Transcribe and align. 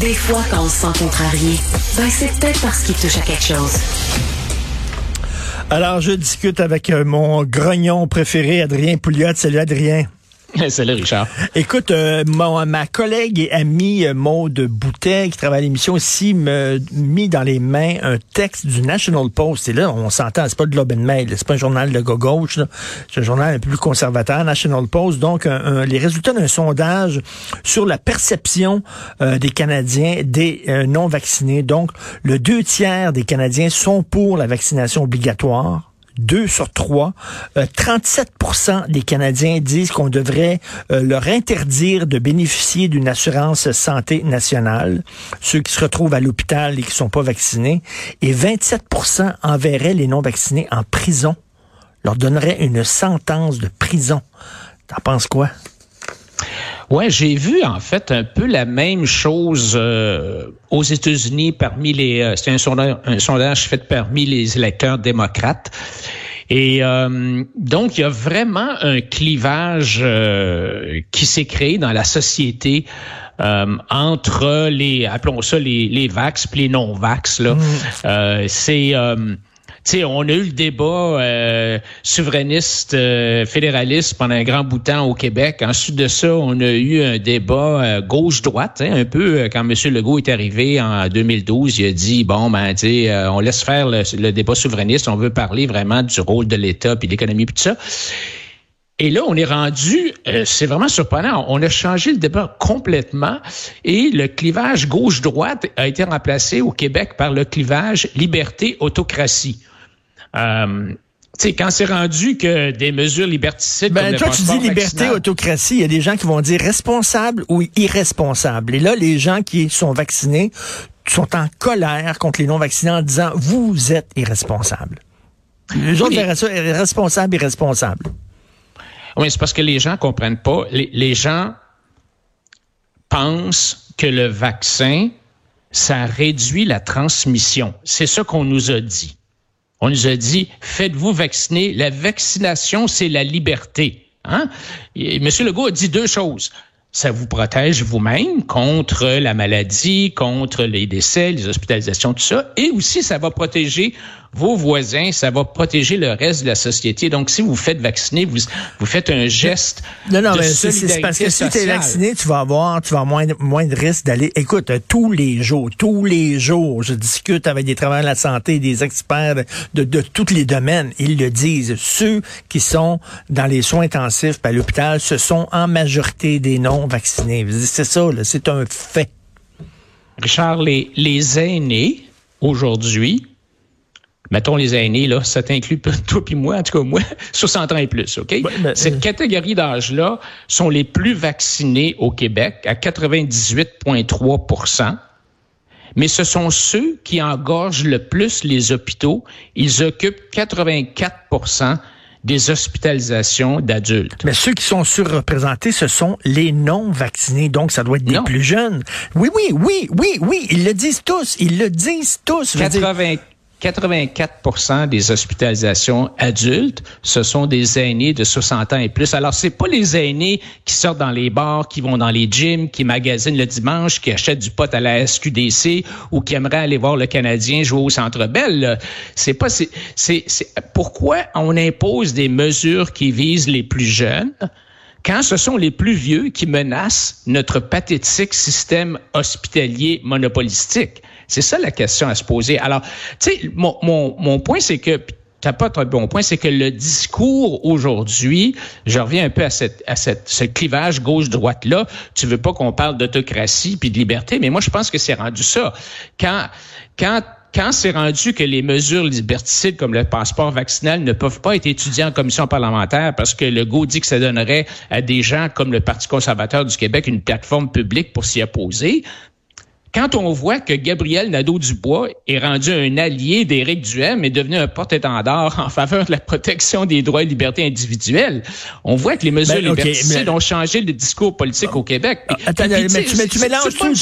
Des 0.00 0.12
fois, 0.12 0.42
quand 0.50 0.64
on 0.64 0.68
se 0.68 0.80
sent 0.80 0.98
contrarié, 0.98 1.56
ben 1.96 2.10
c'est 2.10 2.32
peut-être 2.32 2.60
parce 2.60 2.82
qu'il 2.82 2.96
touche 2.96 3.16
à 3.16 3.20
quelque 3.20 3.44
chose. 3.44 3.78
Alors, 5.70 6.00
je 6.00 6.10
discute 6.12 6.58
avec 6.58 6.90
euh, 6.90 7.04
mon 7.04 7.44
grognon 7.44 8.08
préféré, 8.08 8.60
Adrien 8.60 8.96
Pouliot. 8.96 9.28
Salut, 9.36 9.60
Adrien. 9.60 10.06
Salut 10.70 10.94
Richard. 10.94 11.26
Écoute, 11.54 11.90
euh, 11.90 12.24
ma 12.24 12.86
collègue 12.86 13.38
et 13.38 13.52
amie 13.52 14.06
euh, 14.06 14.14
Maude 14.14 14.66
Boutet, 14.68 15.28
qui 15.30 15.36
travaille 15.36 15.58
à 15.58 15.62
l'émission 15.62 15.92
aussi, 15.92 16.32
me 16.32 16.80
mis 16.92 17.28
dans 17.28 17.42
les 17.42 17.58
mains 17.58 17.96
un 18.02 18.16
texte 18.34 18.66
du 18.66 18.80
National 18.80 19.28
Post. 19.28 19.68
Et 19.68 19.72
là, 19.74 19.92
on 19.92 20.08
s'entend, 20.08 20.46
c'est 20.48 20.56
pas 20.56 20.64
de 20.64 20.70
Globe 20.70 20.92
and 20.92 21.02
Mail, 21.02 21.28
c'est 21.36 21.46
pas 21.46 21.54
un 21.54 21.58
journal 21.58 21.92
de 21.92 22.00
gauche, 22.00 22.58
c'est 23.12 23.20
un 23.20 23.22
journal 23.22 23.56
un 23.56 23.58
peu 23.58 23.68
plus 23.68 23.78
conservateur, 23.78 24.42
National 24.44 24.86
Post. 24.86 25.18
Donc, 25.18 25.44
les 25.44 25.98
résultats 25.98 26.32
d'un 26.32 26.48
sondage 26.48 27.20
sur 27.62 27.84
la 27.84 27.98
perception 27.98 28.82
euh, 29.20 29.38
des 29.38 29.50
Canadiens 29.50 30.22
des 30.24 30.64
non-vaccinés. 30.88 31.62
Donc, 31.62 31.90
le 32.22 32.38
deux 32.38 32.62
tiers 32.62 33.12
des 33.12 33.24
Canadiens 33.24 33.68
sont 33.68 34.02
pour 34.02 34.36
la 34.36 34.46
vaccination 34.46 35.02
obligatoire. 35.02 35.87
2 36.18 36.46
sur 36.46 36.70
3. 36.70 37.12
37% 37.56 38.70
euh, 38.70 38.86
des 38.88 39.02
Canadiens 39.02 39.60
disent 39.60 39.90
qu'on 39.90 40.08
devrait 40.08 40.60
euh, 40.92 41.02
leur 41.02 41.28
interdire 41.28 42.06
de 42.06 42.18
bénéficier 42.18 42.88
d'une 42.88 43.08
assurance 43.08 43.70
santé 43.72 44.22
nationale, 44.22 45.02
ceux 45.40 45.60
qui 45.60 45.72
se 45.72 45.80
retrouvent 45.80 46.14
à 46.14 46.20
l'hôpital 46.20 46.78
et 46.78 46.82
qui 46.82 46.94
sont 46.94 47.08
pas 47.08 47.22
vaccinés. 47.22 47.82
Et 48.22 48.34
27% 48.34 49.34
enverraient 49.42 49.94
les 49.94 50.06
non-vaccinés 50.06 50.68
en 50.70 50.82
prison, 50.82 51.36
leur 52.04 52.16
donneraient 52.16 52.64
une 52.64 52.84
sentence 52.84 53.58
de 53.58 53.68
prison. 53.78 54.20
T'en 54.86 54.96
penses 55.02 55.26
quoi? 55.26 55.50
Ouais, 56.90 57.10
j'ai 57.10 57.34
vu 57.34 57.62
en 57.64 57.80
fait 57.80 58.10
un 58.10 58.24
peu 58.24 58.46
la 58.46 58.64
même 58.64 59.04
chose 59.04 59.74
euh, 59.76 60.48
aux 60.70 60.82
États-Unis 60.82 61.52
parmi 61.52 61.92
les. 61.92 62.22
Euh, 62.22 62.36
c'est 62.36 62.50
un 62.50 62.58
sondage, 62.58 62.96
un 63.04 63.18
sondage 63.18 63.68
fait 63.68 63.86
parmi 63.88 64.24
les 64.24 64.56
électeurs 64.56 64.98
démocrates. 64.98 65.70
Et 66.50 66.82
euh, 66.82 67.44
donc, 67.56 67.98
il 67.98 68.00
y 68.00 68.04
a 68.04 68.08
vraiment 68.08 68.70
un 68.80 69.02
clivage 69.02 70.02
qui 71.10 71.26
s'est 71.26 71.44
créé 71.44 71.76
dans 71.76 71.92
la 71.92 72.04
société 72.04 72.86
entre 73.38 74.68
les, 74.68 75.06
appelons 75.06 75.42
ça 75.42 75.58
les, 75.58 75.88
les 75.88 76.08
vax 76.08 76.48
et 76.54 76.56
les 76.56 76.68
non-vax. 76.70 77.40
Là, 77.40 77.54
mmh. 77.54 78.48
c'est 78.48 78.94
on 80.04 80.28
a 80.28 80.32
eu 80.32 80.44
le 80.44 80.52
débat 80.52 80.84
euh, 80.84 81.78
souverainiste 82.02 82.94
euh, 82.94 83.46
fédéraliste 83.46 84.14
pendant 84.14 84.34
un 84.34 84.44
grand 84.44 84.64
bout 84.64 84.78
de 84.78 84.84
temps 84.84 85.04
au 85.06 85.14
Québec. 85.14 85.62
Ensuite 85.62 85.96
de 85.96 86.08
ça, 86.08 86.34
on 86.34 86.60
a 86.60 86.70
eu 86.70 87.02
un 87.02 87.18
débat 87.18 87.82
euh, 87.82 88.00
gauche-droite, 88.00 88.80
hein, 88.80 88.92
un 88.92 89.04
peu 89.04 89.48
quand 89.52 89.60
M. 89.60 89.74
Legault 89.92 90.18
est 90.18 90.28
arrivé 90.28 90.80
en 90.80 91.08
2012, 91.08 91.78
il 91.78 91.86
a 91.86 91.92
dit 91.92 92.24
bon 92.24 92.50
ben 92.50 92.74
on 93.30 93.40
laisse 93.40 93.62
faire 93.62 93.88
le, 93.88 94.30
débat 94.30 94.54
souverainiste, 94.54 95.08
on 95.08 95.16
veut 95.16 95.30
parler 95.30 95.66
vraiment 95.66 96.02
du 96.02 96.20
rôle 96.20 96.46
de 96.46 96.56
l'État 96.56 96.96
puis 96.96 97.08
de 97.08 97.12
l'économie 97.12 97.46
puis 97.46 97.54
tout 97.54 97.62
ça. 97.62 97.76
Et 99.00 99.10
là, 99.10 99.22
on 99.26 99.36
est 99.36 99.44
rendu, 99.44 100.12
c'est 100.44 100.66
vraiment 100.66 100.88
surprenant, 100.88 101.44
on 101.48 101.62
a 101.62 101.68
changé 101.68 102.10
le 102.10 102.18
débat 102.18 102.56
complètement 102.58 103.38
et 103.84 104.10
le 104.10 104.26
clivage 104.26 104.88
gauche-droite 104.88 105.66
a 105.76 105.86
été 105.86 106.02
remplacé 106.02 106.60
au 106.60 106.72
Québec 106.72 107.16
par 107.16 107.32
le 107.32 107.44
clivage 107.44 108.08
liberté-autocratie. 108.16 109.60
Euh, 110.34 110.94
sais, 111.38 111.52
quand 111.52 111.70
c'est 111.70 111.84
rendu 111.84 112.36
que 112.36 112.72
des 112.72 112.92
mesures 112.92 113.26
liberticides. 113.26 113.92
Ben, 113.92 114.16
toi, 114.16 114.30
tu 114.30 114.42
dis 114.42 114.58
liberté, 114.58 115.08
autocratie. 115.10 115.76
Il 115.76 115.80
y 115.80 115.84
a 115.84 115.88
des 115.88 116.00
gens 116.00 116.16
qui 116.16 116.26
vont 116.26 116.40
dire 116.40 116.60
responsable 116.60 117.44
ou 117.48 117.62
irresponsable. 117.76 118.74
Et 118.74 118.80
là, 118.80 118.94
les 118.96 119.18
gens 119.18 119.42
qui 119.42 119.70
sont 119.70 119.92
vaccinés 119.92 120.50
sont 121.06 121.34
en 121.34 121.46
colère 121.58 122.18
contre 122.18 122.40
les 122.40 122.46
non-vaccinés 122.46 122.90
en 122.90 123.02
disant 123.02 123.30
vous 123.34 123.92
êtes 123.92 124.10
irresponsable. 124.16 124.98
Les 125.76 126.00
autres 126.02 126.14
verraient 126.14 126.34
ça 126.34 126.48
responsable, 126.48 127.36
irresponsable. 127.36 128.06
Oui, 129.18 129.30
c'est 129.30 129.38
parce 129.38 129.52
que 129.52 129.62
les 129.62 129.78
gens 129.78 129.96
comprennent 129.96 130.40
pas. 130.40 130.64
les 130.70 131.14
gens 131.14 131.52
pensent 133.08 133.92
que 133.96 134.06
le 134.06 134.26
vaccin, 134.26 135.10
ça 135.70 136.06
réduit 136.06 136.64
la 136.64 136.80
transmission. 136.80 137.74
C'est 137.84 138.06
ça 138.06 138.24
qu'on 138.24 138.44
nous 138.44 138.70
a 138.70 138.80
dit. 138.80 139.16
On 139.80 139.90
nous 139.90 140.06
a 140.06 140.16
dit, 140.16 140.48
faites-vous 140.60 141.12
vacciner. 141.12 141.72
La 141.74 141.90
vaccination, 141.90 142.86
c'est 142.86 143.08
la 143.08 143.24
liberté. 143.24 144.06
Hein? 144.24 144.48
M. 144.96 145.28
Legault 145.40 145.66
a 145.66 145.70
dit 145.70 145.88
deux 145.88 146.06
choses. 146.06 146.50
Ça 146.90 147.10
vous 147.10 147.26
protège 147.26 147.82
vous-même 147.82 148.44
contre 148.44 149.06
la 149.06 149.34
maladie, 149.34 150.14
contre 150.14 150.64
les 150.64 150.86
décès, 150.86 151.32
les 151.32 151.46
hospitalisations, 151.46 152.14
tout 152.14 152.22
ça. 152.22 152.52
Et 152.56 152.70
aussi, 152.70 153.02
ça 153.02 153.18
va 153.18 153.30
protéger 153.30 153.94
vos 154.34 154.56
voisins, 154.56 155.10
ça 155.12 155.30
va 155.30 155.44
protéger 155.44 155.96
le 155.96 156.12
reste 156.12 156.42
de 156.42 156.48
la 156.48 156.54
société. 156.54 157.08
Donc, 157.08 157.30
si 157.30 157.42
vous 157.42 157.56
faites 157.56 157.80
vacciner, 157.80 158.24
vous, 158.24 158.38
vous 158.78 158.86
faites 158.86 159.10
un 159.10 159.26
geste 159.26 159.82
non, 160.10 160.22
non, 160.22 160.32
de 160.32 160.38
mais 160.38 160.48
c'est 160.48 161.00
parce 161.00 161.18
que 161.18 161.30
si 161.30 161.48
tu 161.48 161.58
es 161.58 161.66
vacciné, 161.66 162.14
tu 162.14 162.28
vas 162.28 162.40
avoir, 162.40 162.80
tu 162.82 162.94
vas 162.94 163.00
avoir 163.00 163.24
moins, 163.24 163.34
moins 163.38 163.66
de 163.66 163.74
risques 163.74 164.04
d'aller. 164.04 164.30
Écoute, 164.36 164.70
tous 164.86 165.12
les 165.12 165.42
jours, 165.42 165.70
tous 165.76 166.04
les 166.04 166.38
jours, 166.38 166.82
je 166.82 166.94
discute 166.94 167.46
avec 167.46 167.64
des 167.66 167.74
travailleurs 167.74 168.04
de 168.04 168.08
la 168.08 168.14
santé, 168.14 168.58
des 168.58 168.84
experts 168.84 169.36
de, 169.74 169.84
de, 169.84 170.00
tous 170.00 170.32
les 170.32 170.44
domaines. 170.44 170.92
Ils 170.98 171.16
le 171.16 171.30
disent. 171.30 171.76
Ceux 171.78 172.22
qui 172.48 172.60
sont 172.60 173.00
dans 173.30 173.46
les 173.46 173.62
soins 173.62 173.82
intensifs 173.82 174.38
à 174.42 174.52
l'hôpital, 174.52 175.00
ce 175.00 175.16
sont 175.18 175.48
en 175.52 175.66
majorité 175.68 176.38
des 176.38 176.58
non-vaccinés. 176.58 177.46
C'est 177.64 177.84
ça, 177.84 178.08
c'est 178.22 178.48
un 178.48 178.64
fait. 178.68 179.10
Richard, 180.20 180.62
les, 180.62 180.90
les 180.96 181.38
aînés, 181.38 182.04
aujourd'hui, 182.40 183.26
mettons 184.30 184.56
les 184.56 184.74
aînés, 184.74 185.06
là, 185.06 185.22
ça 185.24 185.42
t'inclut 185.42 185.80
toi 185.80 186.22
puis 186.24 186.34
moi, 186.34 186.56
en 186.56 186.62
tout 186.62 186.78
cas 186.78 186.84
moi, 186.84 187.00
60 187.32 187.72
ans 187.72 187.76
et 187.76 187.86
plus, 187.86 188.16
OK? 188.18 188.34
Cette 188.74 188.94
euh, 188.94 189.00
catégorie 189.00 189.54
d'âge-là 189.54 190.20
sont 190.48 190.70
les 190.70 190.84
plus 190.84 191.14
vaccinés 191.14 191.94
au 191.98 192.10
Québec 192.10 192.56
à 192.66 192.74
98,3% 192.74 194.96
mais 195.96 196.06
ce 196.06 196.22
sont 196.22 196.50
ceux 196.50 196.98
qui 197.02 197.20
engorgent 197.20 197.84
le 197.84 197.98
plus 197.98 198.44
les 198.44 198.70
hôpitaux. 198.72 199.24
Ils 199.56 199.82
occupent 199.82 200.20
84% 200.32 201.78
des 202.24 202.50
hospitalisations 202.50 203.60
d'adultes. 203.60 204.24
Mais 204.24 204.32
ceux 204.32 204.52
qui 204.52 204.64
sont 204.64 204.84
surreprésentés, 204.84 205.72
ce 205.72 205.88
sont 205.88 206.18
les 206.24 206.52
non-vaccinés. 206.52 207.48
Donc, 207.48 207.72
ça 207.72 207.84
doit 207.84 207.96
être 207.96 208.04
des 208.04 208.20
plus 208.24 208.42
jeunes. 208.42 208.82
Oui, 209.14 209.30
oui, 209.34 209.52
oui, 209.52 209.88
oui, 209.96 210.18
oui. 210.20 210.46
Ils 210.50 210.64
le 210.64 210.74
disent 210.74 211.02
tous. 211.04 211.36
Ils 211.40 211.58
le 211.58 211.70
disent 211.70 212.20
tous. 212.24 212.56
84% 213.60 214.88
des 214.88 215.10
hospitalisations 215.10 216.10
adultes, 216.18 216.82
ce 217.02 217.22
sont 217.22 217.46
des 217.46 217.78
aînés 217.78 218.14
de 218.14 218.22
60 218.22 218.72
ans 218.72 218.78
et 218.78 218.88
plus. 218.88 219.14
Alors, 219.14 219.34
c'est 219.34 219.50
pas 219.50 219.66
les 219.66 219.96
aînés 219.96 220.40
qui 220.64 220.74
sortent 220.74 220.98
dans 220.98 221.10
les 221.10 221.28
bars, 221.28 221.66
qui 221.66 221.80
vont 221.80 221.98
dans 221.98 222.10
les 222.10 222.28
gyms, 222.30 222.70
qui 222.70 222.84
magasinent 222.84 223.36
le 223.36 223.46
dimanche, 223.46 224.00
qui 224.00 224.12
achètent 224.12 224.38
du 224.38 224.50
pot 224.50 224.72
à 224.72 224.80
la 224.80 225.04
SQDC 225.06 225.84
ou 226.12 226.20
qui 226.20 226.34
aimeraient 226.34 226.58
aller 226.58 226.78
voir 226.78 226.96
le 226.96 227.06
Canadien 227.06 227.64
jouer 227.64 227.80
au 227.80 227.90
Centre 227.90 228.26
Bell. 228.26 228.78
C'est 229.16 229.34
pas, 229.34 229.48
c'est, 229.48 229.70
c'est, 229.96 230.24
pourquoi 230.72 231.24
on 231.34 231.56
impose 231.56 232.14
des 232.14 232.28
mesures 232.28 232.92
qui 232.92 233.10
visent 233.10 233.48
les 233.48 233.64
plus 233.64 233.86
jeunes? 233.86 234.32
Quand 235.04 235.22
ce 235.22 235.36
sont 235.36 235.56
les 235.56 235.70
plus 235.70 235.94
vieux 235.94 236.28
qui 236.28 236.46
menacent 236.46 237.22
notre 237.26 237.60
pathétique 237.60 238.34
système 238.34 238.98
hospitalier 239.14 240.00
monopolistique? 240.04 241.02
C'est 241.28 241.42
ça 241.42 241.58
la 241.58 241.70
question 241.70 242.08
à 242.08 242.14
se 242.14 242.24
poser. 242.24 242.58
Alors, 242.58 242.82
tu 243.20 243.30
sais, 243.30 243.50
mon, 243.54 243.76
mon, 243.82 244.16
mon 244.18 244.40
point, 244.40 244.60
c'est 244.60 244.78
que 244.78 245.00
t'as 245.40 245.52
pas 245.52 245.70
un 245.76 245.84
bon 245.84 246.08
point, 246.08 246.22
c'est 246.22 246.36
que 246.36 246.48
le 246.48 246.70
discours 246.70 247.64
aujourd'hui, 247.64 248.56
je 248.86 248.98
reviens 248.98 249.24
un 249.24 249.30
peu 249.30 249.44
à 249.44 249.50
cette, 249.50 249.82
à 249.86 249.94
cette, 249.94 250.28
ce 250.28 250.44
clivage 250.44 251.00
gauche-droite 251.00 251.64
là. 251.64 251.86
Tu 252.14 252.26
veux 252.26 252.38
pas 252.38 252.52
qu'on 252.52 252.72
parle 252.72 252.96
d'autocratie 252.96 253.76
puis 253.76 253.90
de 253.90 253.98
liberté, 253.98 254.38
mais 254.38 254.50
moi 254.50 254.60
je 254.60 254.70
pense 254.70 254.90
que 254.90 254.98
c'est 254.98 255.14
rendu 255.14 255.42
ça. 255.42 255.72
Quand, 256.18 256.48
quand 256.98 257.22
quand 257.54 257.72
c'est 257.72 257.92
rendu 257.92 258.34
que 258.34 258.42
les 258.42 258.62
mesures 258.62 259.04
liberticides 259.04 259.76
comme 259.76 259.94
le 259.94 260.04
passeport 260.04 260.50
vaccinal 260.50 261.02
ne 261.02 261.12
peuvent 261.12 261.40
pas 261.40 261.56
être 261.56 261.66
étudiées 261.66 262.04
en 262.04 262.12
commission 262.12 262.46
parlementaire 262.46 263.14
parce 263.14 263.34
que 263.34 263.44
le 263.44 263.64
GO 263.64 263.86
dit 263.86 264.00
que 264.00 264.06
ça 264.06 264.18
donnerait 264.18 264.66
à 264.90 265.00
des 265.00 265.22
gens 265.22 265.48
comme 265.54 265.72
le 265.72 265.80
Parti 265.80 266.08
conservateur 266.08 266.64
du 266.64 266.76
Québec 266.76 267.06
une 267.06 267.22
plateforme 267.22 267.70
publique 267.70 268.12
pour 268.12 268.24
s'y 268.24 268.42
opposer, 268.42 269.02
quand 269.98 270.14
on 270.14 270.32
voit 270.32 270.60
que 270.60 270.74
Gabriel 270.74 271.30
Nadeau-Dubois 271.30 272.10
est 272.28 272.38
rendu 272.38 272.72
un 272.72 272.98
allié 272.98 273.44
d'Éric 273.44 273.80
Duhem 273.80 274.24
et 274.24 274.30
devenu 274.30 274.56
un 274.56 274.68
porte-étendard 274.68 275.58
en 275.66 275.68
faveur 275.70 276.04
de 276.04 276.12
la 276.12 276.20
protection 276.20 276.86
des 276.86 277.02
droits 277.02 277.24
et 277.24 277.26
libertés 277.26 277.66
individuelles, 277.66 278.44
on 278.84 278.94
voit 278.94 279.16
que 279.16 279.24
les 279.24 279.32
mesures 279.32 279.56
ben, 279.56 279.70
liberticides 279.70 280.28
ont 280.28 280.38
changé 280.38 280.82
le 280.82 280.92
discours 280.92 281.36
politique 281.36 281.74
au 281.74 281.82
Québec. 281.82 282.20
Attends, 282.46 282.68
mais 282.68 282.86
tu, 282.86 283.40
mélanges 283.40 283.74
tout. 283.76 283.92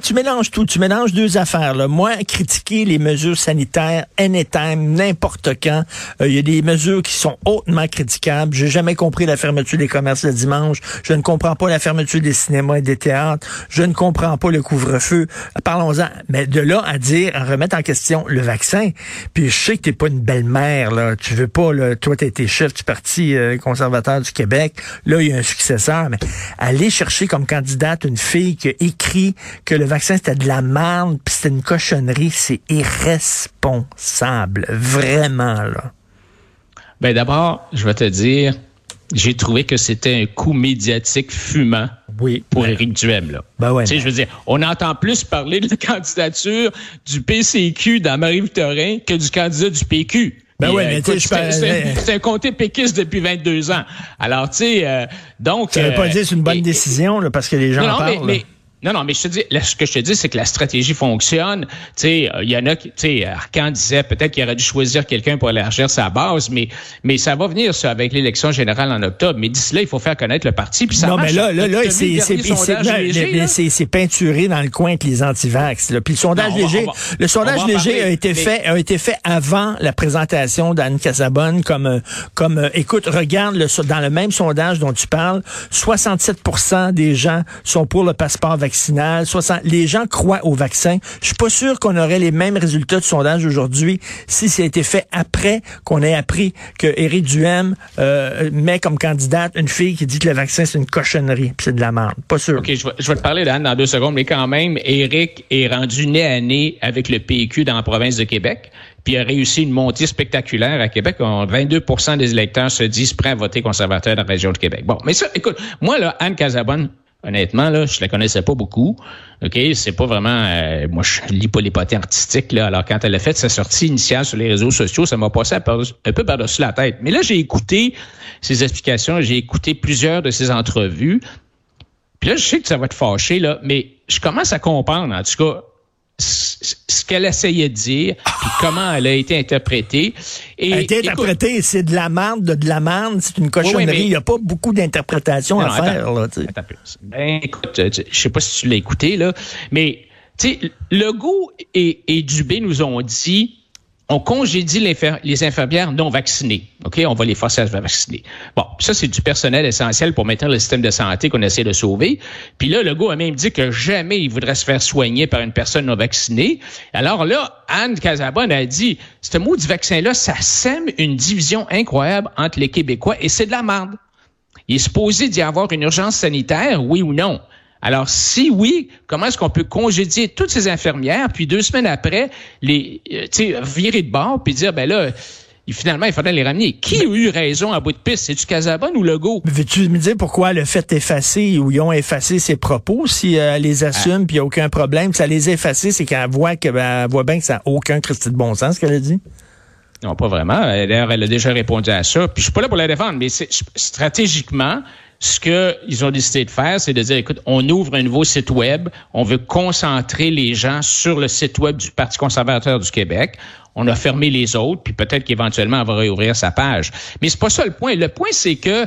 tu, 0.00 0.14
mélanges 0.14 0.50
tout. 0.50 0.66
Tu 0.66 0.80
mélanges 0.80 1.12
deux 1.12 1.36
affaires. 1.36 1.76
Là. 1.76 1.86
Moi, 1.86 2.16
critiquer 2.26 2.84
les 2.84 2.98
mesures 2.98 3.38
sanitaires 3.38 4.06
anytime, 4.18 4.94
n'importe 4.94 5.50
quand, 5.62 5.84
euh, 6.20 6.26
il 6.26 6.34
y 6.34 6.38
a 6.40 6.42
des 6.42 6.60
mesures 6.60 7.02
qui 7.02 7.12
sont 7.12 7.36
hautement 7.44 7.86
critiquables. 7.86 8.52
J'ai 8.52 8.66
jamais 8.66 8.96
compris 8.96 9.26
la 9.26 9.36
fermeture 9.36 9.78
des 9.78 9.86
commerces 9.86 10.24
le 10.24 10.32
dimanche. 10.32 10.78
Je 11.04 11.12
ne 11.12 11.22
comprends 11.22 11.54
pas 11.54 11.68
la 11.68 11.78
fermeture 11.78 12.20
des 12.20 12.32
cinémas 12.32 12.78
et 12.78 12.82
des 12.82 12.96
théâtres. 12.96 13.46
Je 13.68 13.84
ne 13.84 13.92
comprends 13.92 14.36
pas 14.36 14.50
le 14.50 14.60
couvre-feu. 14.60 15.19
Parlons-en. 15.64 16.08
Mais 16.28 16.46
de 16.46 16.60
là 16.60 16.82
à 16.84 16.98
dire, 16.98 17.32
à 17.34 17.44
remettre 17.44 17.76
en 17.76 17.82
question 17.82 18.24
le 18.28 18.40
vaccin, 18.40 18.90
puis 19.34 19.48
je 19.50 19.56
sais 19.56 19.76
que 19.76 19.82
t'es 19.82 19.92
pas 19.92 20.08
une 20.08 20.20
belle-mère, 20.20 20.90
là. 20.90 21.16
Tu 21.16 21.34
veux 21.34 21.48
pas, 21.48 21.72
là, 21.72 21.96
toi, 21.96 22.16
t'as 22.16 22.26
été 22.26 22.46
chef 22.46 22.74
du 22.74 22.84
Parti 22.84 23.34
euh, 23.36 23.58
conservateur 23.58 24.20
du 24.20 24.32
Québec. 24.32 24.74
Là, 25.06 25.20
il 25.22 25.28
y 25.28 25.32
a 25.32 25.36
un 25.36 25.42
successeur. 25.42 26.10
Mais 26.10 26.18
aller 26.58 26.90
chercher 26.90 27.26
comme 27.26 27.46
candidate 27.46 28.04
une 28.04 28.16
fille 28.16 28.56
qui 28.56 28.68
a 28.68 28.72
écrit 28.80 29.34
que 29.64 29.74
le 29.74 29.84
vaccin, 29.84 30.16
c'était 30.16 30.34
de 30.34 30.46
la 30.46 30.62
merde, 30.62 31.18
puis 31.24 31.34
c'était 31.34 31.48
une 31.48 31.62
cochonnerie, 31.62 32.30
c'est 32.30 32.60
irresponsable. 32.68 34.66
Vraiment, 34.68 35.62
là. 35.62 35.92
Ben 37.00 37.14
d'abord, 37.14 37.66
je 37.72 37.84
vais 37.86 37.94
te 37.94 38.04
dire, 38.04 38.54
j'ai 39.14 39.34
trouvé 39.34 39.64
que 39.64 39.76
c'était 39.76 40.14
un 40.14 40.26
coup 40.26 40.52
médiatique 40.52 41.32
fumant 41.32 41.88
oui, 42.20 42.44
pour 42.50 42.66
Éric 42.66 42.92
Duhem. 42.92 43.30
Là. 43.30 43.42
Ben 43.58 43.72
ouais, 43.72 43.84
tu 43.84 43.94
sais, 43.94 44.00
je 44.00 44.04
veux 44.04 44.12
dire, 44.12 44.26
on 44.46 44.62
entend 44.62 44.94
plus 44.94 45.24
parler 45.24 45.60
de 45.60 45.68
la 45.68 45.76
candidature 45.94 46.70
du 47.06 47.22
PCQ 47.22 48.00
dans 48.00 48.18
Marie-Victorin 48.18 48.98
que 49.06 49.14
du 49.14 49.30
candidat 49.30 49.70
du 49.70 49.84
PQ. 49.84 50.44
Ben 50.60 50.70
ouais, 50.72 50.84
euh, 50.84 51.00
mais 51.06 51.94
c'est 51.96 52.12
un 52.12 52.18
comté 52.18 52.52
péquiste 52.52 52.96
depuis 52.96 53.20
22 53.20 53.70
ans. 53.70 53.82
Alors, 54.18 54.50
tu 54.50 54.58
sais, 54.58 54.86
euh, 54.86 55.06
donc... 55.38 55.70
Ça 55.72 55.82
veut 55.82 55.94
pas 55.94 56.04
euh, 56.04 56.08
dire 56.08 56.20
que 56.20 56.28
c'est 56.28 56.34
une 56.34 56.42
bonne 56.42 56.60
décision, 56.60 57.18
là, 57.18 57.30
parce 57.30 57.48
que 57.48 57.56
les 57.56 57.72
gens 57.72 57.86
non, 57.86 57.96
parlent. 57.96 58.26
Mais, 58.26 58.44
non, 58.82 58.94
non, 58.94 59.04
mais 59.04 59.12
je 59.12 59.22
te 59.22 59.28
dis, 59.28 59.44
ce 59.60 59.76
que 59.76 59.84
je 59.84 59.92
te 59.92 59.98
dis, 59.98 60.16
c'est 60.16 60.30
que 60.30 60.38
la 60.38 60.46
stratégie 60.46 60.94
fonctionne. 60.94 61.66
Tu 61.66 61.76
sais, 61.96 62.30
il 62.42 62.50
y 62.50 62.56
en 62.56 62.64
a 62.64 62.76
qui, 62.76 62.88
tu 62.88 62.94
sais, 62.96 63.26
Arcan 63.26 63.70
disait 63.70 64.02
peut-être 64.02 64.30
qu'il 64.30 64.42
aurait 64.42 64.56
dû 64.56 64.64
choisir 64.64 65.04
quelqu'un 65.04 65.36
pour 65.36 65.50
élargir 65.50 65.90
sa 65.90 66.08
base, 66.08 66.48
mais, 66.48 66.68
mais 67.04 67.18
ça 67.18 67.36
va 67.36 67.46
venir, 67.46 67.74
ça, 67.74 67.90
avec 67.90 68.14
l'élection 68.14 68.52
générale 68.52 68.90
en 68.90 69.02
octobre. 69.02 69.38
Mais 69.38 69.50
d'ici 69.50 69.74
là, 69.74 69.82
il 69.82 69.86
faut 69.86 69.98
faire 69.98 70.16
connaître 70.16 70.46
le 70.46 70.52
parti, 70.52 70.86
puis 70.86 70.96
ça 70.96 71.08
Non, 71.08 71.18
mais 71.18 71.30
là, 71.30 71.52
là, 71.52 71.68
là, 71.68 71.80
c'est 71.90 73.86
peinturé 73.86 74.48
dans 74.48 74.62
le 74.62 74.70
coin 74.70 74.90
avec 74.90 75.04
les 75.04 75.22
antivax. 75.22 75.92
Puis 76.02 76.14
le 76.14 76.18
sondage 76.18 76.54
léger, 76.54 76.86
le 77.18 77.28
sondage 77.28 77.66
léger 77.66 78.02
a 78.02 78.08
été 78.08 78.32
fait, 78.32 78.64
a 78.64 78.78
été 78.78 78.96
fait 78.96 79.16
avant 79.24 79.74
la 79.80 79.92
présentation 79.92 80.72
d'Anne 80.72 80.98
Casabonne 80.98 81.62
comme, 81.62 82.00
comme, 82.32 82.70
écoute, 82.72 83.06
regarde 83.06 83.56
le, 83.56 83.66
dans 83.84 84.00
le 84.00 84.08
même 84.08 84.30
sondage 84.30 84.78
dont 84.78 84.94
tu 84.94 85.06
parles, 85.06 85.42
67% 85.70 86.92
des 86.92 87.14
gens 87.14 87.42
sont 87.62 87.84
pour 87.84 88.04
le 88.04 88.14
passeport 88.14 88.56
vaccinal 88.56 88.69
les 89.64 89.86
gens 89.86 90.06
croient 90.06 90.40
au 90.44 90.54
vaccin. 90.54 90.98
Je 91.20 91.26
suis 91.26 91.34
pas 91.34 91.50
sûr 91.50 91.78
qu'on 91.78 91.96
aurait 91.96 92.18
les 92.18 92.30
mêmes 92.30 92.56
résultats 92.56 92.98
de 92.98 93.04
sondage 93.04 93.44
aujourd'hui 93.44 94.00
si 94.26 94.48
ça 94.48 94.62
a 94.62 94.66
été 94.66 94.82
fait 94.82 95.06
après 95.12 95.62
qu'on 95.84 96.02
ait 96.02 96.14
appris 96.14 96.54
que 96.78 96.92
Éric 96.96 97.24
Duhem 97.24 97.74
euh, 97.98 98.50
met 98.52 98.78
comme 98.78 98.98
candidate 98.98 99.52
une 99.54 99.68
fille 99.68 99.96
qui 99.96 100.06
dit 100.06 100.18
que 100.18 100.28
le 100.28 100.34
vaccin 100.34 100.64
c'est 100.64 100.78
une 100.78 100.86
cochonnerie, 100.86 101.52
c'est 101.60 101.74
de 101.74 101.80
la 101.80 101.92
merde. 101.92 102.14
Pas 102.28 102.38
sûr. 102.38 102.58
Ok, 102.58 102.70
je 102.74 102.86
vais, 102.86 103.16
te 103.16 103.22
parler 103.22 103.44
d'Anne 103.44 103.64
dans 103.64 103.74
deux 103.74 103.86
secondes, 103.86 104.14
mais 104.14 104.24
quand 104.24 104.46
même, 104.46 104.78
Éric 104.84 105.44
est 105.50 105.68
rendu 105.68 106.06
nez 106.06 106.26
à 106.26 106.40
nez 106.40 106.78
avec 106.80 107.08
le 107.08 107.18
PQ 107.18 107.64
dans 107.64 107.76
la 107.76 107.82
province 107.82 108.16
de 108.16 108.24
Québec 108.24 108.70
puis 109.04 109.16
a 109.16 109.22
réussi 109.22 109.62
une 109.62 109.70
montée 109.70 110.06
spectaculaire 110.06 110.80
à 110.80 110.88
Québec. 110.88 111.16
22% 111.20 112.18
des 112.18 112.32
électeurs 112.32 112.70
se 112.70 112.84
disent 112.84 113.14
prêts 113.14 113.30
à 113.30 113.34
voter 113.34 113.62
conservateur 113.62 114.14
dans 114.16 114.22
la 114.22 114.28
région 114.28 114.52
de 114.52 114.58
Québec. 114.58 114.84
Bon, 114.84 114.98
mais 115.04 115.14
ça, 115.14 115.26
écoute, 115.34 115.58
moi, 115.80 115.98
là, 115.98 116.16
Anne 116.20 116.34
Casabonne, 116.34 116.90
Honnêtement, 117.22 117.68
là, 117.68 117.84
je 117.84 118.00
la 118.00 118.08
connaissais 118.08 118.40
pas 118.40 118.54
beaucoup. 118.54 118.96
OK, 119.42 119.58
c'est 119.74 119.92
pas 119.92 120.06
vraiment 120.06 120.44
euh, 120.46 120.86
moi 120.90 121.02
je 121.02 121.20
lis 121.32 121.48
pas 121.48 121.60
les 121.60 121.70
potins 121.70 121.98
artistiques 121.98 122.52
là. 122.52 122.66
Alors 122.66 122.84
quand 122.84 123.04
elle 123.04 123.14
a 123.14 123.18
fait 123.18 123.36
sa 123.36 123.48
sortie 123.48 123.86
initiale 123.86 124.24
sur 124.24 124.38
les 124.38 124.48
réseaux 124.48 124.70
sociaux, 124.70 125.06
ça 125.06 125.16
m'a 125.16 125.28
passé 125.30 125.54
un 125.54 126.12
peu 126.12 126.24
par-dessus 126.24 126.60
la 126.62 126.72
tête. 126.72 126.98
Mais 127.02 127.10
là, 127.10 127.20
j'ai 127.22 127.38
écouté 127.38 127.94
ses 128.40 128.62
explications, 128.64 129.20
j'ai 129.20 129.36
écouté 129.36 129.74
plusieurs 129.74 130.22
de 130.22 130.30
ses 130.30 130.50
entrevues. 130.50 131.20
Puis 132.20 132.30
là, 132.30 132.36
je 132.36 132.42
sais 132.42 132.60
que 132.60 132.68
ça 132.68 132.76
va 132.76 132.88
te 132.88 132.94
fâcher 132.94 133.38
là, 133.38 133.58
mais 133.62 133.88
je 134.08 134.20
commence 134.20 134.52
à 134.52 134.58
comprendre 134.58 135.14
en 135.14 135.22
tout 135.22 135.36
cas 135.44 135.62
ce 136.20 137.04
qu'elle 137.04 137.24
essayait 137.24 137.68
de 137.68 137.74
dire, 137.74 138.14
puis 138.16 138.50
comment 138.60 138.92
elle 138.92 139.06
a 139.06 139.12
été 139.12 139.38
interprétée. 139.38 140.14
Et, 140.58 140.70
elle 140.70 140.78
a 140.78 140.80
été 140.82 140.98
interprétée, 140.98 141.62
c'est 141.62 141.82
de 141.82 141.94
la 141.94 142.08
merde, 142.08 142.44
de, 142.44 142.68
la 142.68 142.80
merde, 142.80 143.18
c'est 143.20 143.38
une 143.38 143.50
cochonnerie. 143.50 144.02
Il 144.02 144.08
n'y 144.08 144.14
a 144.14 144.20
pas 144.20 144.36
beaucoup 144.40 144.72
d'interprétation 144.72 145.60
à 145.60 145.70
faire. 145.70 146.12
Là, 146.12 146.28
ben, 147.02 147.40
écoute, 147.42 147.80
je 147.80 148.02
sais 148.18 148.30
pas 148.30 148.40
si 148.40 148.60
tu 148.60 148.68
l'as 148.68 148.76
écouté, 148.76 149.16
là, 149.16 149.32
mais 149.70 150.06
Legault 150.90 151.50
et, 151.74 152.02
et 152.06 152.22
Dubé 152.22 152.60
nous 152.60 152.82
ont 152.82 153.00
dit 153.02 153.59
on 154.10 154.18
congédie 154.18 154.80
les 154.80 155.44
infirmières 155.44 155.92
non 155.92 156.10
vaccinées. 156.10 156.64
OK? 156.84 157.00
On 157.06 157.14
va 157.14 157.24
les 157.24 157.36
forcer 157.36 157.60
à 157.60 157.68
se 157.68 157.72
vacciner. 157.72 158.24
Bon, 158.56 158.64
ça, 158.80 158.92
c'est 158.92 159.06
du 159.06 159.22
personnel 159.22 159.64
essentiel 159.64 160.12
pour 160.14 160.26
maintenir 160.26 160.50
le 160.50 160.58
système 160.58 160.82
de 160.82 160.90
santé 160.90 161.28
qu'on 161.28 161.42
essaie 161.42 161.62
de 161.62 161.72
sauver. 161.72 162.18
Puis 162.58 162.68
là, 162.68 162.82
le 162.82 162.92
gars 162.96 163.12
a 163.12 163.16
même 163.16 163.36
dit 163.36 163.52
que 163.52 163.70
jamais 163.70 164.20
il 164.20 164.28
voudrait 164.28 164.56
se 164.56 164.64
faire 164.64 164.82
soigner 164.82 165.28
par 165.28 165.40
une 165.40 165.52
personne 165.52 165.86
non 165.86 165.94
vaccinée. 165.94 166.58
Alors 166.92 167.24
là, 167.24 167.62
Anne 167.68 167.98
Casabonne 168.00 168.50
a 168.50 168.66
dit, 168.66 168.98
ce 169.22 169.38
mot 169.38 169.56
du 169.56 169.68
vaccin-là, 169.68 170.12
ça 170.12 170.34
sème 170.40 170.86
une 170.98 171.14
division 171.14 171.68
incroyable 171.70 172.30
entre 172.36 172.58
les 172.58 172.68
Québécois 172.68 173.14
et 173.20 173.28
c'est 173.28 173.46
de 173.46 173.52
la 173.52 173.62
merde. 173.62 173.94
Il 174.66 174.76
est 174.76 174.80
supposé 174.80 175.28
d'y 175.28 175.40
avoir 175.40 175.70
une 175.70 175.82
urgence 175.82 176.16
sanitaire, 176.16 176.84
oui 176.84 177.02
ou 177.02 177.12
non? 177.12 177.40
Alors, 177.82 178.08
si 178.08 178.50
oui, 178.50 178.88
comment 179.06 179.26
est-ce 179.26 179.38
qu'on 179.38 179.50
peut 179.50 179.64
congédier 179.64 180.28
toutes 180.28 180.50
ces 180.50 180.68
infirmières, 180.68 181.28
puis 181.32 181.46
deux 181.46 181.62
semaines 181.62 181.86
après, 181.86 182.30
les 182.60 183.00
euh, 183.12 183.60
virer 183.62 184.02
de 184.02 184.10
bord, 184.10 184.42
puis 184.44 184.54
dire, 184.54 184.72
ben 184.72 184.88
là, 184.88 185.10
finalement, 185.72 186.06
il 186.06 186.12
faudrait 186.12 186.32
les 186.32 186.42
ramener. 186.42 186.72
Qui 186.74 187.00
a 187.00 187.04
eu 187.04 187.28
raison 187.28 187.72
à 187.72 187.80
bout 187.80 187.92
de 187.92 187.98
piste? 187.98 188.24
C'est-tu 188.24 188.46
Casabonne 188.46 188.96
ou 188.96 189.02
Legault? 189.02 189.42
Veux-tu 189.44 189.88
me 189.88 189.98
dire 189.98 190.14
pourquoi 190.18 190.52
le 190.52 190.64
fait 190.64 190.92
effacer 190.92 191.58
ou 191.58 191.70
ils 191.70 191.80
ont 191.80 191.92
effacé 191.92 192.38
ses 192.38 192.56
propos 192.56 193.06
si 193.06 193.38
euh, 193.38 193.56
elle 193.56 193.62
les 193.62 193.84
assume 193.84 194.26
puis 194.26 194.36
il 194.36 194.40
n'y 194.40 194.40
a 194.40 194.44
aucun 194.44 194.68
problème? 194.68 195.12
Ça 195.12 195.26
les 195.26 195.48
a 195.48 195.52
effacés, 195.52 195.92
c'est 195.92 196.04
qu'elle 196.04 196.28
voit, 196.30 196.56
que, 196.56 196.68
ben, 196.68 197.06
voit 197.06 197.24
bien 197.24 197.38
que 197.38 197.44
ça 197.44 197.54
n'a 197.54 197.62
aucun 197.64 198.00
Christi 198.00 198.30
de 198.30 198.36
bon 198.36 198.54
sens, 198.54 198.76
ce 198.76 198.80
qu'elle 198.80 198.92
a 198.92 199.00
dit? 199.00 199.20
Non, 200.02 200.14
pas 200.14 200.28
vraiment. 200.28 200.60
D'ailleurs, 200.60 201.12
elle 201.12 201.22
a 201.22 201.26
déjà 201.26 201.52
répondu 201.52 201.90
à 201.90 202.02
ça. 202.02 202.26
Puis 202.26 202.40
je 202.40 202.44
suis 202.44 202.52
pas 202.52 202.62
là 202.62 202.68
pour 202.68 202.78
la 202.78 202.88
défendre, 202.88 203.18
mais 203.18 203.28
stratégiquement, 203.28 204.82
ce 205.20 205.38
qu'ils 205.38 206.04
ont 206.04 206.10
décidé 206.10 206.46
de 206.46 206.50
faire, 206.50 206.80
c'est 206.80 206.94
de 206.94 207.02
dire, 207.02 207.16
écoute, 207.18 207.40
on 207.44 207.66
ouvre 207.68 207.94
un 207.94 208.02
nouveau 208.02 208.24
site 208.24 208.50
web, 208.50 208.88
on 209.12 209.22
veut 209.22 209.36
concentrer 209.36 210.30
les 210.30 210.54
gens 210.54 210.80
sur 210.80 211.20
le 211.20 211.28
site 211.28 211.58
web 211.58 211.76
du 211.76 211.90
Parti 211.90 212.16
conservateur 212.16 212.80
du 212.80 212.90
Québec. 212.90 213.36
On 213.74 213.86
a 213.86 213.94
fermé 213.94 214.30
les 214.30 214.56
autres, 214.56 214.82
puis 214.82 214.94
peut-être 214.94 215.24
qu'éventuellement, 215.24 215.82
on 215.82 215.84
va 215.84 215.94
réouvrir 215.94 216.34
sa 216.34 216.50
page. 216.50 216.90
Mais 217.20 217.28
c'est 217.28 217.38
pas 217.38 217.50
ça 217.50 217.66
le 217.66 217.72
point. 217.72 217.94
Le 217.94 218.08
point, 218.08 218.30
c'est 218.32 218.56
que 218.56 218.86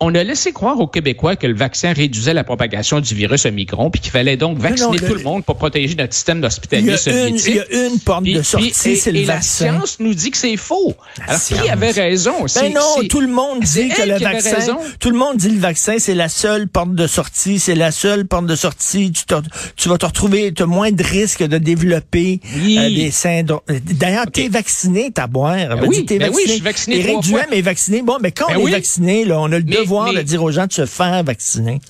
on 0.00 0.14
a 0.14 0.22
laissé 0.22 0.52
croire 0.52 0.78
aux 0.78 0.86
Québécois 0.86 1.34
que 1.34 1.46
le 1.46 1.54
vaccin 1.54 1.92
réduisait 1.92 2.34
la 2.34 2.44
propagation 2.44 3.00
du 3.00 3.14
virus 3.14 3.46
Omicron, 3.46 3.90
puis 3.90 4.00
qu'il 4.00 4.12
fallait 4.12 4.36
donc 4.36 4.58
vacciner 4.58 4.98
tout 4.98 5.14
le 5.14 5.22
monde 5.22 5.44
pour 5.44 5.56
protéger 5.56 5.96
notre 5.96 6.14
système 6.14 6.40
d'hospitalier 6.40 6.96
soviétique. 6.96 7.46
Il 7.48 7.56
y 7.56 7.60
a 7.60 7.86
une 7.86 7.98
porte 7.98 8.24
de 8.24 8.42
sortie, 8.42 8.72
c'est 8.72 9.10
le 9.10 9.18
et 9.18 9.24
la 9.24 9.40
science 9.40 9.98
nous 9.98 10.14
dit 10.14 10.30
que 10.30 10.36
c'est 10.36 10.56
faux. 10.56 10.94
Alors, 11.26 11.40
qui 11.42 11.68
avait 11.68 11.90
raison? 11.90 12.32
Ben 12.54 12.72
non, 12.72 13.06
tout 13.08 13.20
le 13.20 13.28
monde 13.28 13.60
dit 13.60 13.88
que 13.88 14.02
le 14.02 14.18
vaccin, 14.18 14.76
tout 15.00 15.10
le 15.10 15.18
monde 15.18 15.36
dit 15.36 15.50
le 15.50 15.58
vaccin, 15.58 15.96
c'est 15.98 16.14
la 16.14 16.28
seule 16.28 16.68
porte 16.68 16.94
de 16.94 17.06
sortie, 17.06 17.58
c'est 17.58 17.74
la 17.74 17.90
seule 17.90 18.26
porte 18.26 18.46
de 18.46 18.56
sortie. 18.56 19.10
Tu, 19.10 19.24
tu 19.76 19.88
vas 19.88 19.98
te 19.98 20.06
retrouver, 20.06 20.52
tu 20.52 20.62
as 20.62 20.66
moins 20.66 20.92
de 20.92 21.02
risques 21.02 21.42
de 21.42 21.58
développer 21.58 22.40
euh, 22.56 22.88
des 22.88 23.10
syndromes. 23.10 23.60
D'ailleurs, 23.68 24.26
tu 24.32 24.44
es 24.44 24.48
vacciné, 24.48 25.10
t'as 25.12 25.26
boire. 25.26 25.56
Ben 25.56 25.80
oui, 25.86 26.04
ben 26.08 26.30
oui, 26.32 26.42
je 26.46 26.52
suis 26.52 26.60
vacciné 26.60 26.98
Éric 26.98 27.20
Duhem 27.20 27.46
est 27.50 27.62
vacciné. 27.62 28.02
Bon, 28.02 28.18
mais 28.20 28.30
quand 28.30 28.48
ben 28.48 28.58
on 28.58 28.68
est 28.68 28.72
vacciné, 28.72 29.24
là, 29.24 29.40
on 29.40 29.50
a 29.50 29.58
le 29.58 29.64
devoir 29.88 30.12
de 30.12 30.22
dire 30.22 30.42
aux 30.42 30.50
gens 30.50 30.66
de 30.66 30.72
se 30.72 30.86
faire 30.86 31.22
vacciner. 31.24 31.80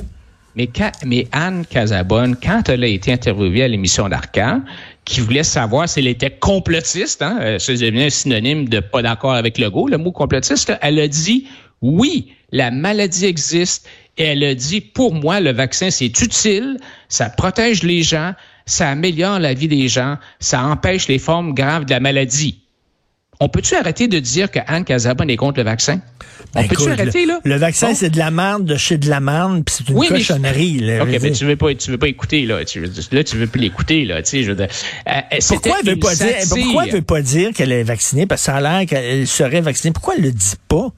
Mais, 0.57 0.69
mais 1.05 1.29
Anne 1.33 1.65
Casabonne, 1.67 2.37
quand 2.43 2.69
elle 2.69 2.83
a 2.83 2.89
été 2.89 3.13
interviewée 3.13 3.63
à 3.63 3.69
l'émission 3.69 4.09
d'Arcan, 4.09 4.63
qui 5.05 5.21
voulait 5.21 5.45
savoir 5.45 5.89
si 5.89 6.01
elle 6.01 6.09
était 6.09 6.31
complotiste, 6.31 7.23
hein, 7.23 7.39
euh, 7.41 7.59
c'est 7.59 7.81
un 7.89 8.11
synonyme 8.11 8.69
de 8.69 8.81
pas 8.81 9.03
d'accord 9.03 9.35
avec 9.35 9.59
le 9.59 9.71
go, 9.71 9.89
le 9.89 9.99
mot 9.99 10.13
complotiste, 10.13 10.73
elle 10.83 10.99
a 10.99 11.09
dit 11.09 11.47
oui, 11.81 12.33
la 12.51 12.71
maladie 12.71 13.27
existe 13.27 13.87
et 14.17 14.25
elle 14.25 14.43
a 14.43 14.55
dit 14.55 14.81
pour 14.81 15.15
moi 15.15 15.41
le 15.41 15.53
vaccin 15.53 15.91
c'est 15.91 16.21
utile, 16.21 16.79
ça 17.09 17.31
protège 17.31 17.85
les 17.85 18.03
gens, 18.03 18.35
ça 18.67 18.91
améliore 18.91 19.39
la 19.39 19.55
vie 19.55 19.69
des 19.69 19.89
gens, 19.89 20.17
ça 20.41 20.65
empêche 20.65 21.09
les 21.09 21.19
formes 21.19 21.55
graves 21.55 21.85
de 21.85 21.91
la 21.91 22.01
maladie. 22.01 22.63
On 23.41 23.49
peut-tu 23.49 23.75
arrêter 23.77 24.09
de 24.09 24.19
dire 24.19 24.51
que 24.51 24.59
Anne 24.67 24.85
Casabonne 24.85 25.31
est 25.31 25.37
contre 25.37 25.59
le 25.59 25.65
vaccin? 25.65 26.01
On 26.55 26.63
Ben, 26.63 26.69
peut-tu 26.69 26.91
arrêter, 26.91 27.27
là? 27.27 27.41
le 27.45 27.57
vaccin, 27.57 27.95
c'est 27.95 28.11
de 28.11 28.19
la 28.19 28.31
merde 28.31 28.65
de 28.65 28.77
chez 28.77 28.97
de 28.99 29.09
la 29.09 29.21
merde, 29.21 29.65
puis 29.65 29.75
c'est 29.79 29.89
une 29.89 29.97
Oui, 29.99 30.07
mais- 30.11 30.19
cochonnerie. 30.19 30.79
là. 30.81 31.03
OK, 31.05 31.09
mais 31.21 31.31
tu 31.33 31.45
veux 31.45 31.57
pas, 31.57 31.75
tu 31.75 31.91
veux 31.91 31.99
pas 31.99 32.09
écouter, 32.09 32.47
là. 32.47 32.65
Tu, 32.65 32.81
là, 33.13 33.25
tu 33.25 33.37
veux 33.37 33.47
plus 33.47 33.61
l'écouter, 33.61 34.05
là. 34.05 34.23
Tu 34.23 34.31
sais, 34.31 34.43
je 34.43 34.51
veux 34.51 34.57
dire, 34.57 34.69
euh, 35.09 35.13
Pourquoi 35.31 35.41
c'était 35.41 35.71
elle 35.81 35.87
veut 35.95 35.99
pas 35.99 36.15
dire, 36.15 36.35
pourquoi 36.49 36.85
elle 36.87 36.93
veut 36.93 37.03
pas 37.03 37.23
dire 37.23 37.53
qu'elle 37.53 37.73
est 37.73 37.83
vaccinée? 37.83 38.27
Parce 38.27 38.41
que 38.43 38.47
ça 38.47 38.57
a 38.57 38.61
l'air 38.61 38.87
qu'elle 38.87 39.27
serait 39.27 39.61
vaccinée. 39.61 39.93
Pourquoi 39.93 40.15
elle 40.17 40.23
le 40.25 40.33
dit 40.33 40.55
pas? 40.69 40.89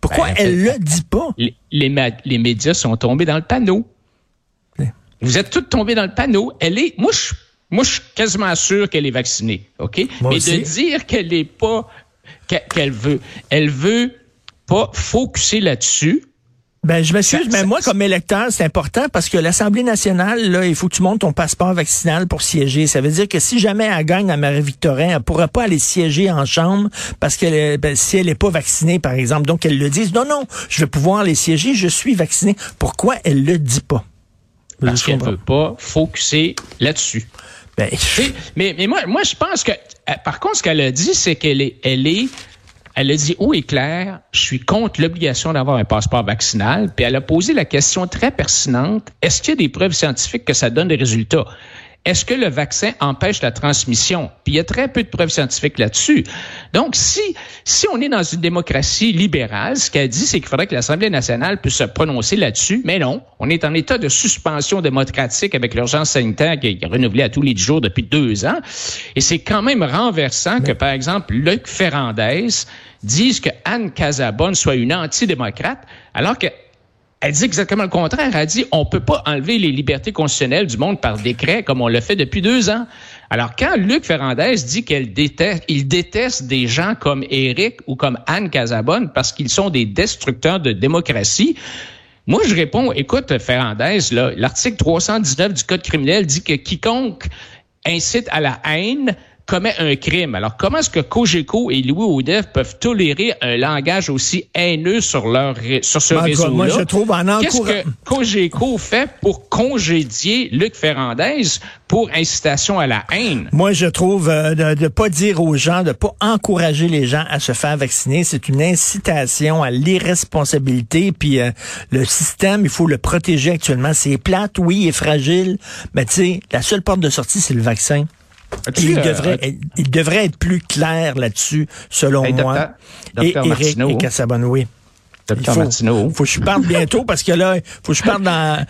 Pourquoi 0.00 0.28
Ben, 0.28 0.34
elle 0.38 0.62
le 0.62 0.78
dit 0.78 1.02
pas? 1.02 1.28
les, 1.38 1.54
les, 1.72 2.38
médias 2.38 2.74
sont 2.74 2.96
tombés 2.96 3.24
dans 3.24 3.36
le 3.36 3.42
panneau. 3.42 3.86
Vous 5.20 5.36
êtes 5.38 5.50
tous 5.50 5.62
tombés 5.62 5.96
dans 5.96 6.04
le 6.04 6.14
panneau. 6.14 6.52
Elle 6.60 6.78
est, 6.78 6.94
moi, 6.96 7.10
je, 7.12 7.34
moi, 7.70 7.84
je 7.84 7.90
suis 7.92 8.02
quasiment 8.14 8.54
sûr 8.54 8.88
qu'elle 8.88 9.06
est 9.06 9.10
vaccinée, 9.10 9.68
ok? 9.78 10.00
Moi 10.20 10.30
Mais 10.30 10.36
aussi. 10.36 10.58
de 10.58 10.64
dire 10.64 11.06
qu'elle 11.06 11.32
est 11.32 11.44
pas, 11.44 11.88
qu'elle 12.46 12.92
veut, 12.92 13.20
elle 13.50 13.70
veut 13.70 14.12
pas 14.66 14.90
focuser 14.92 15.60
là-dessus. 15.60 16.24
Ben, 16.84 17.02
je 17.02 17.12
m'excuse, 17.12 17.48
mais 17.50 17.64
moi, 17.64 17.80
comme 17.82 18.00
électeur, 18.02 18.46
c'est 18.50 18.62
important 18.64 19.06
parce 19.12 19.28
que 19.28 19.36
l'Assemblée 19.36 19.82
nationale, 19.82 20.48
là, 20.50 20.64
il 20.64 20.74
faut 20.76 20.88
que 20.88 20.94
tu 20.94 21.02
montes 21.02 21.20
ton 21.20 21.32
passeport 21.32 21.74
vaccinal 21.74 22.28
pour 22.28 22.40
siéger. 22.40 22.86
Ça 22.86 23.00
veut 23.00 23.10
dire 23.10 23.26
que 23.28 23.40
si 23.40 23.58
jamais 23.58 23.84
elle 23.84 24.04
gagne 24.06 24.30
à 24.30 24.36
Marie-Victorin, 24.36 25.16
elle 25.16 25.20
pourra 25.22 25.48
pas 25.48 25.64
aller 25.64 25.80
siéger 25.80 26.30
en 26.30 26.46
chambre 26.46 26.88
parce 27.18 27.36
qu'elle 27.36 27.52
est- 27.52 27.78
ben, 27.78 27.96
si 27.96 28.16
elle 28.18 28.28
est 28.28 28.36
pas 28.36 28.48
vaccinée, 28.50 29.00
par 29.00 29.12
exemple. 29.12 29.46
Donc, 29.46 29.66
elle 29.66 29.76
le 29.76 29.90
dise. 29.90 30.14
Non, 30.14 30.24
non, 30.24 30.44
je 30.70 30.80
vais 30.80 30.86
pouvoir 30.86 31.20
aller 31.20 31.34
siéger, 31.34 31.74
je 31.74 31.88
suis 31.88 32.14
vaccinée. 32.14 32.56
Pourquoi 32.78 33.16
elle 33.24 33.44
le 33.44 33.58
dit 33.58 33.80
pas? 33.80 34.04
Parce 34.80 35.02
qu'elle 35.02 35.16
comprends. 35.18 35.32
veut 35.32 35.36
pas 35.38 35.74
focuser 35.78 36.54
là-dessus. 36.78 37.26
Ben, 37.78 37.90
mais 38.56 38.86
moi, 38.86 39.06
moi, 39.06 39.22
je 39.22 39.36
pense 39.36 39.62
que, 39.62 39.72
euh, 39.72 40.12
par 40.24 40.40
contre, 40.40 40.56
ce 40.56 40.62
qu'elle 40.62 40.80
a 40.80 40.90
dit, 40.90 41.14
c'est 41.14 41.36
qu'elle 41.36 41.60
est, 41.62 41.76
elle 41.84 42.06
est, 42.06 42.28
elle 42.96 43.12
a 43.12 43.16
dit 43.16 43.36
haut 43.38 43.54
et 43.54 43.62
clair, 43.62 44.18
je 44.32 44.40
suis 44.40 44.58
contre 44.58 45.00
l'obligation 45.00 45.52
d'avoir 45.52 45.76
un 45.76 45.84
passeport 45.84 46.24
vaccinal. 46.24 46.92
Puis 46.94 47.04
elle 47.04 47.14
a 47.14 47.20
posé 47.20 47.52
la 47.52 47.64
question 47.64 48.08
très 48.08 48.32
pertinente 48.32 49.08
est-ce 49.22 49.40
qu'il 49.40 49.52
y 49.52 49.52
a 49.52 49.56
des 49.56 49.68
preuves 49.68 49.92
scientifiques 49.92 50.44
que 50.44 50.54
ça 50.54 50.68
donne 50.68 50.88
des 50.88 50.96
résultats? 50.96 51.44
Est-ce 52.08 52.24
que 52.24 52.32
le 52.32 52.48
vaccin 52.48 52.92
empêche 53.00 53.42
la 53.42 53.50
transmission? 53.52 54.30
Puis 54.42 54.54
il 54.54 54.56
y 54.56 54.60
a 54.60 54.64
très 54.64 54.88
peu 54.88 55.02
de 55.02 55.08
preuves 55.08 55.28
scientifiques 55.28 55.78
là-dessus. 55.78 56.24
Donc, 56.72 56.96
si 56.96 57.20
si 57.64 57.86
on 57.92 58.00
est 58.00 58.08
dans 58.08 58.22
une 58.22 58.40
démocratie 58.40 59.12
libérale, 59.12 59.76
ce 59.76 59.90
qu'elle 59.90 60.08
dit, 60.08 60.24
c'est 60.24 60.40
qu'il 60.40 60.48
faudrait 60.48 60.66
que 60.66 60.74
l'Assemblée 60.74 61.10
nationale 61.10 61.60
puisse 61.60 61.74
se 61.74 61.84
prononcer 61.84 62.36
là-dessus. 62.36 62.80
Mais 62.86 62.98
non, 62.98 63.20
on 63.40 63.50
est 63.50 63.62
en 63.62 63.74
état 63.74 63.98
de 63.98 64.08
suspension 64.08 64.80
démocratique 64.80 65.54
avec 65.54 65.74
l'urgence 65.74 66.08
sanitaire 66.08 66.58
qui 66.58 66.78
est 66.80 66.86
renouvelée 66.86 67.24
à 67.24 67.28
tous 67.28 67.42
les 67.42 67.54
jours 67.54 67.82
depuis 67.82 68.04
deux 68.04 68.46
ans. 68.46 68.58
Et 69.14 69.20
c'est 69.20 69.40
quand 69.40 69.60
même 69.60 69.82
renversant 69.82 70.62
que, 70.62 70.72
par 70.72 70.88
exemple, 70.88 71.34
Luc 71.34 71.66
Ferrandez 71.66 72.48
dise 73.02 73.38
que 73.38 73.50
Anne 73.66 73.90
Casabonne 73.90 74.54
soit 74.54 74.76
une 74.76 74.94
antidémocrate, 74.94 75.86
alors 76.14 76.38
que 76.38 76.46
elle 77.20 77.32
dit 77.32 77.44
exactement 77.44 77.82
le 77.82 77.88
contraire. 77.88 78.30
Elle 78.34 78.46
dit 78.46 78.64
on 78.70 78.86
peut 78.86 79.00
pas 79.00 79.22
enlever 79.26 79.58
les 79.58 79.72
libertés 79.72 80.12
constitutionnelles 80.12 80.66
du 80.66 80.76
monde 80.76 81.00
par 81.00 81.18
décret 81.18 81.62
comme 81.62 81.80
on 81.80 81.88
le 81.88 82.00
fait 82.00 82.16
depuis 82.16 82.42
deux 82.42 82.70
ans. 82.70 82.86
Alors 83.30 83.56
quand 83.56 83.76
Luc 83.76 84.04
Ferrandez 84.04 84.54
dit 84.66 84.84
qu'elle 84.84 85.12
déteste, 85.12 85.64
il 85.68 85.88
déteste 85.88 86.46
des 86.46 86.66
gens 86.66 86.94
comme 86.98 87.24
Éric 87.28 87.80
ou 87.86 87.96
comme 87.96 88.18
Anne 88.26 88.50
Casabonne 88.50 89.10
parce 89.12 89.32
qu'ils 89.32 89.50
sont 89.50 89.70
des 89.70 89.84
destructeurs 89.84 90.60
de 90.60 90.72
démocratie. 90.72 91.56
Moi, 92.26 92.42
je 92.46 92.54
réponds, 92.54 92.92
écoute, 92.92 93.38
Ferrandez, 93.38 93.98
l'article 94.12 94.76
319 94.76 95.54
du 95.54 95.64
Code 95.64 95.82
criminel 95.82 96.26
dit 96.26 96.42
que 96.42 96.52
quiconque 96.52 97.26
incite 97.86 98.28
à 98.30 98.40
la 98.40 98.60
haine 98.66 99.16
commet 99.48 99.74
un 99.78 99.96
crime. 99.96 100.34
Alors, 100.34 100.58
comment 100.58 100.78
est-ce 100.78 100.90
que 100.90 101.00
Cogeco 101.00 101.70
et 101.70 101.80
Louis 101.80 102.04
Audef 102.04 102.52
peuvent 102.52 102.78
tolérer 102.78 103.32
un 103.40 103.56
langage 103.56 104.10
aussi 104.10 104.44
haineux 104.54 105.00
sur 105.00 105.26
leur 105.26 105.56
sur 105.80 106.02
ce 106.02 106.14
En 106.14 106.18
tout 106.18 106.22
cas, 106.22 106.28
réseau-là? 106.28 106.50
moi, 106.50 106.68
je 106.68 106.82
trouve 106.82 107.10
en 107.10 107.40
Qu'est-ce 107.40 107.62
que 107.62 107.88
Cogeco 108.04 108.76
fait 108.76 109.08
pour 109.22 109.48
congédier 109.48 110.50
Luc 110.52 110.76
Ferrandez 110.76 111.42
pour 111.88 112.10
incitation 112.14 112.78
à 112.78 112.86
la 112.86 113.04
haine? 113.10 113.48
Moi, 113.52 113.72
je 113.72 113.86
trouve 113.86 114.28
euh, 114.28 114.54
de 114.54 114.82
ne 114.82 114.88
pas 114.88 115.08
dire 115.08 115.42
aux 115.42 115.56
gens, 115.56 115.82
de 115.82 115.92
pas 115.92 116.14
encourager 116.20 116.88
les 116.88 117.06
gens 117.06 117.24
à 117.30 117.40
se 117.40 117.52
faire 117.52 117.78
vacciner, 117.78 118.24
c'est 118.24 118.48
une 118.50 118.60
incitation 118.60 119.62
à 119.62 119.70
l'irresponsabilité. 119.70 121.10
Puis 121.10 121.40
euh, 121.40 121.52
le 121.90 122.04
système, 122.04 122.64
il 122.64 122.70
faut 122.70 122.86
le 122.86 122.98
protéger 122.98 123.52
actuellement. 123.52 123.94
C'est 123.94 124.18
plate, 124.18 124.58
oui, 124.58 124.80
il 124.82 124.88
est 124.88 124.92
fragile, 124.92 125.56
mais 125.94 126.04
tu 126.04 126.12
sais, 126.12 126.40
la 126.52 126.60
seule 126.60 126.82
porte 126.82 127.00
de 127.00 127.08
sortie, 127.08 127.40
c'est 127.40 127.54
le 127.54 127.62
vaccin. 127.62 128.04
Il, 128.78 128.98
euh, 128.98 129.02
devrait, 129.02 129.58
il 129.76 129.90
devrait 129.90 130.24
être 130.24 130.36
plus 130.38 130.60
clair 130.60 131.14
là-dessus, 131.16 131.66
selon 131.90 132.24
Hey, 132.24 132.32
moi. 132.32 132.70
docteur- 133.14 133.44
et 133.46 133.50
Eric 133.50 133.78
et 133.78 133.96
Cassabonne, 133.98 134.44
oui. 134.44 134.66
Il 135.30 135.34
Docteur 135.34 135.54
faut, 135.54 135.60
Martineau. 135.60 136.10
faut 136.10 136.24
que 136.24 136.30
je 136.30 136.40
parte 136.40 136.62
bientôt 136.62 137.04
parce 137.04 137.22
que 137.22 137.32
là, 137.32 137.56
faut 137.82 137.92
que 137.92 137.98
je 137.98 138.02
parte 138.02 138.22
dans. 138.22 138.64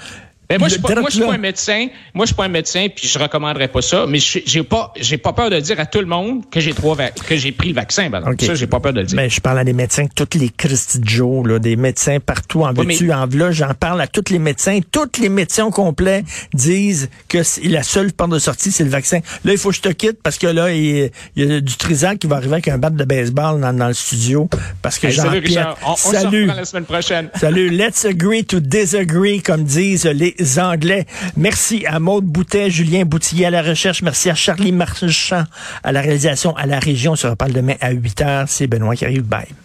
Mais 0.51 0.57
moi, 0.59 0.69
je 0.69 0.75
suis 0.75 0.83
pas, 0.83 1.11
suis 1.11 1.21
là. 1.21 1.33
un 1.33 1.39
médecin. 1.39 1.89
Moi, 2.15 2.25
je 2.25 2.29
suis 2.29 2.35
pas 2.35 2.45
un 2.45 2.49
médecin, 2.49 2.87
puis 2.95 3.07
je 3.07 3.19
recommanderais 3.19 3.69
pas 3.69 3.83
ça. 3.83 4.07
Mais 4.09 4.19
j'ai 4.19 4.63
pas, 4.63 4.93
j'ai 4.99 5.19
pas 5.19 5.33
peur 5.35 5.51
de 5.51 5.61
dire 5.61 5.79
à 5.79 5.85
tout 5.87 6.01
le 6.01 6.07
monde 6.07 6.49
que 6.51 6.59
j'ai 6.61 6.73
trois, 6.73 6.97
que 6.97 7.37
j'ai 7.37 7.53
pris 7.53 7.69
le 7.69 7.75
vaccin. 7.75 8.11
par 8.11 8.21
exemple. 8.21 8.37
OK. 8.43 8.47
Ça, 8.47 8.55
j'ai 8.55 8.67
pas 8.67 8.81
peur 8.81 8.93
de 8.95 9.01
le 9.01 9.07
dire. 9.07 9.17
Ben, 9.17 9.29
je 9.29 9.41
parle 9.41 9.59
à 9.59 9.65
des 9.65 9.75
médecins, 9.75 10.07
toutes 10.15 10.35
les 10.37 10.49
Christy 10.49 11.01
Joe, 11.03 11.47
là, 11.47 11.59
des 11.59 11.77
médecins 11.77 12.19
partout, 12.19 12.63
en 12.63 12.73
veux-tu, 12.73 13.07
mais- 13.09 13.15
en 13.15 13.27
v'là, 13.27 13.51
j'en 13.51 13.75
parle 13.75 14.01
à 14.01 14.07
tous 14.07 14.31
les 14.33 14.39
médecins. 14.39 14.81
Tous 14.91 15.21
les 15.21 15.29
médecins 15.29 15.67
au 15.67 15.71
complet 15.71 16.25
disent 16.55 17.11
que 17.29 17.39
la 17.69 17.83
seule 17.83 18.13
porte 18.13 18.31
de 18.31 18.39
sortie, 18.39 18.73
c'est 18.73 18.85
le 18.85 18.91
vaccin. 18.91 19.21
Là, 19.45 19.53
il 19.53 19.59
faut 19.59 19.69
que 19.71 19.77
je 19.77 19.83
te 19.83 19.89
quitte 19.91 20.23
parce 20.23 20.39
que 20.39 20.47
là, 20.47 20.73
il, 20.73 21.11
il 21.37 21.45
y 21.45 21.53
a 21.53 21.61
du 21.61 21.77
Trisac 21.77 22.19
qui 22.21 22.27
va 22.27 22.37
arriver 22.37 22.55
avec 22.55 22.69
un 22.69 22.79
bat 22.79 22.89
de 22.91 23.05
baseball 23.05 23.61
dans, 23.61 23.73
dans 23.77 23.89
le 23.89 23.95
studio 23.95 24.49
parce 24.81 24.99
que 24.99 25.09
Hey, 25.09 25.13
j'en 25.13 25.25
salut, 25.25 25.39
Richard. 25.41 25.77
On, 25.87 25.91
on 25.93 25.97
se 25.97 26.11
Salut. 26.11 26.43
reprend 26.45 26.57
la 26.57 26.65
semaine 26.65 26.85
prochaine. 26.85 27.29
Salut, 27.39 27.69
let's 27.71 28.05
agree 28.07 28.45
to 28.45 28.61
disagree, 28.61 29.43
comme 29.43 29.65
disent 29.65 30.05
les 30.07 30.35
Anglais. 30.59 31.07
Merci 31.37 31.85
à 31.87 31.99
Maude 31.99 32.25
Boutet, 32.25 32.71
Julien 32.71 33.05
Boutillier 33.05 33.47
à 33.47 33.51
la 33.51 33.63
recherche. 33.63 34.03
Merci 34.03 34.31
à 34.31 34.35
Charlie 34.35 34.73
Marchand 34.73 35.45
à 35.83 35.93
la 35.93 36.01
réalisation 36.01 36.57
à 36.57 36.67
la 36.67 36.79
région. 36.79 37.13
On 37.13 37.17
se 37.17 37.27
reparle 37.27 37.53
demain 37.53 37.75
à 37.81 37.91
8 37.91 38.21
heures. 38.23 38.45
C'est 38.49 38.67
Benoît 38.67 38.97
qui 38.97 39.05
arrive. 39.05 39.23
Bye. 39.23 39.59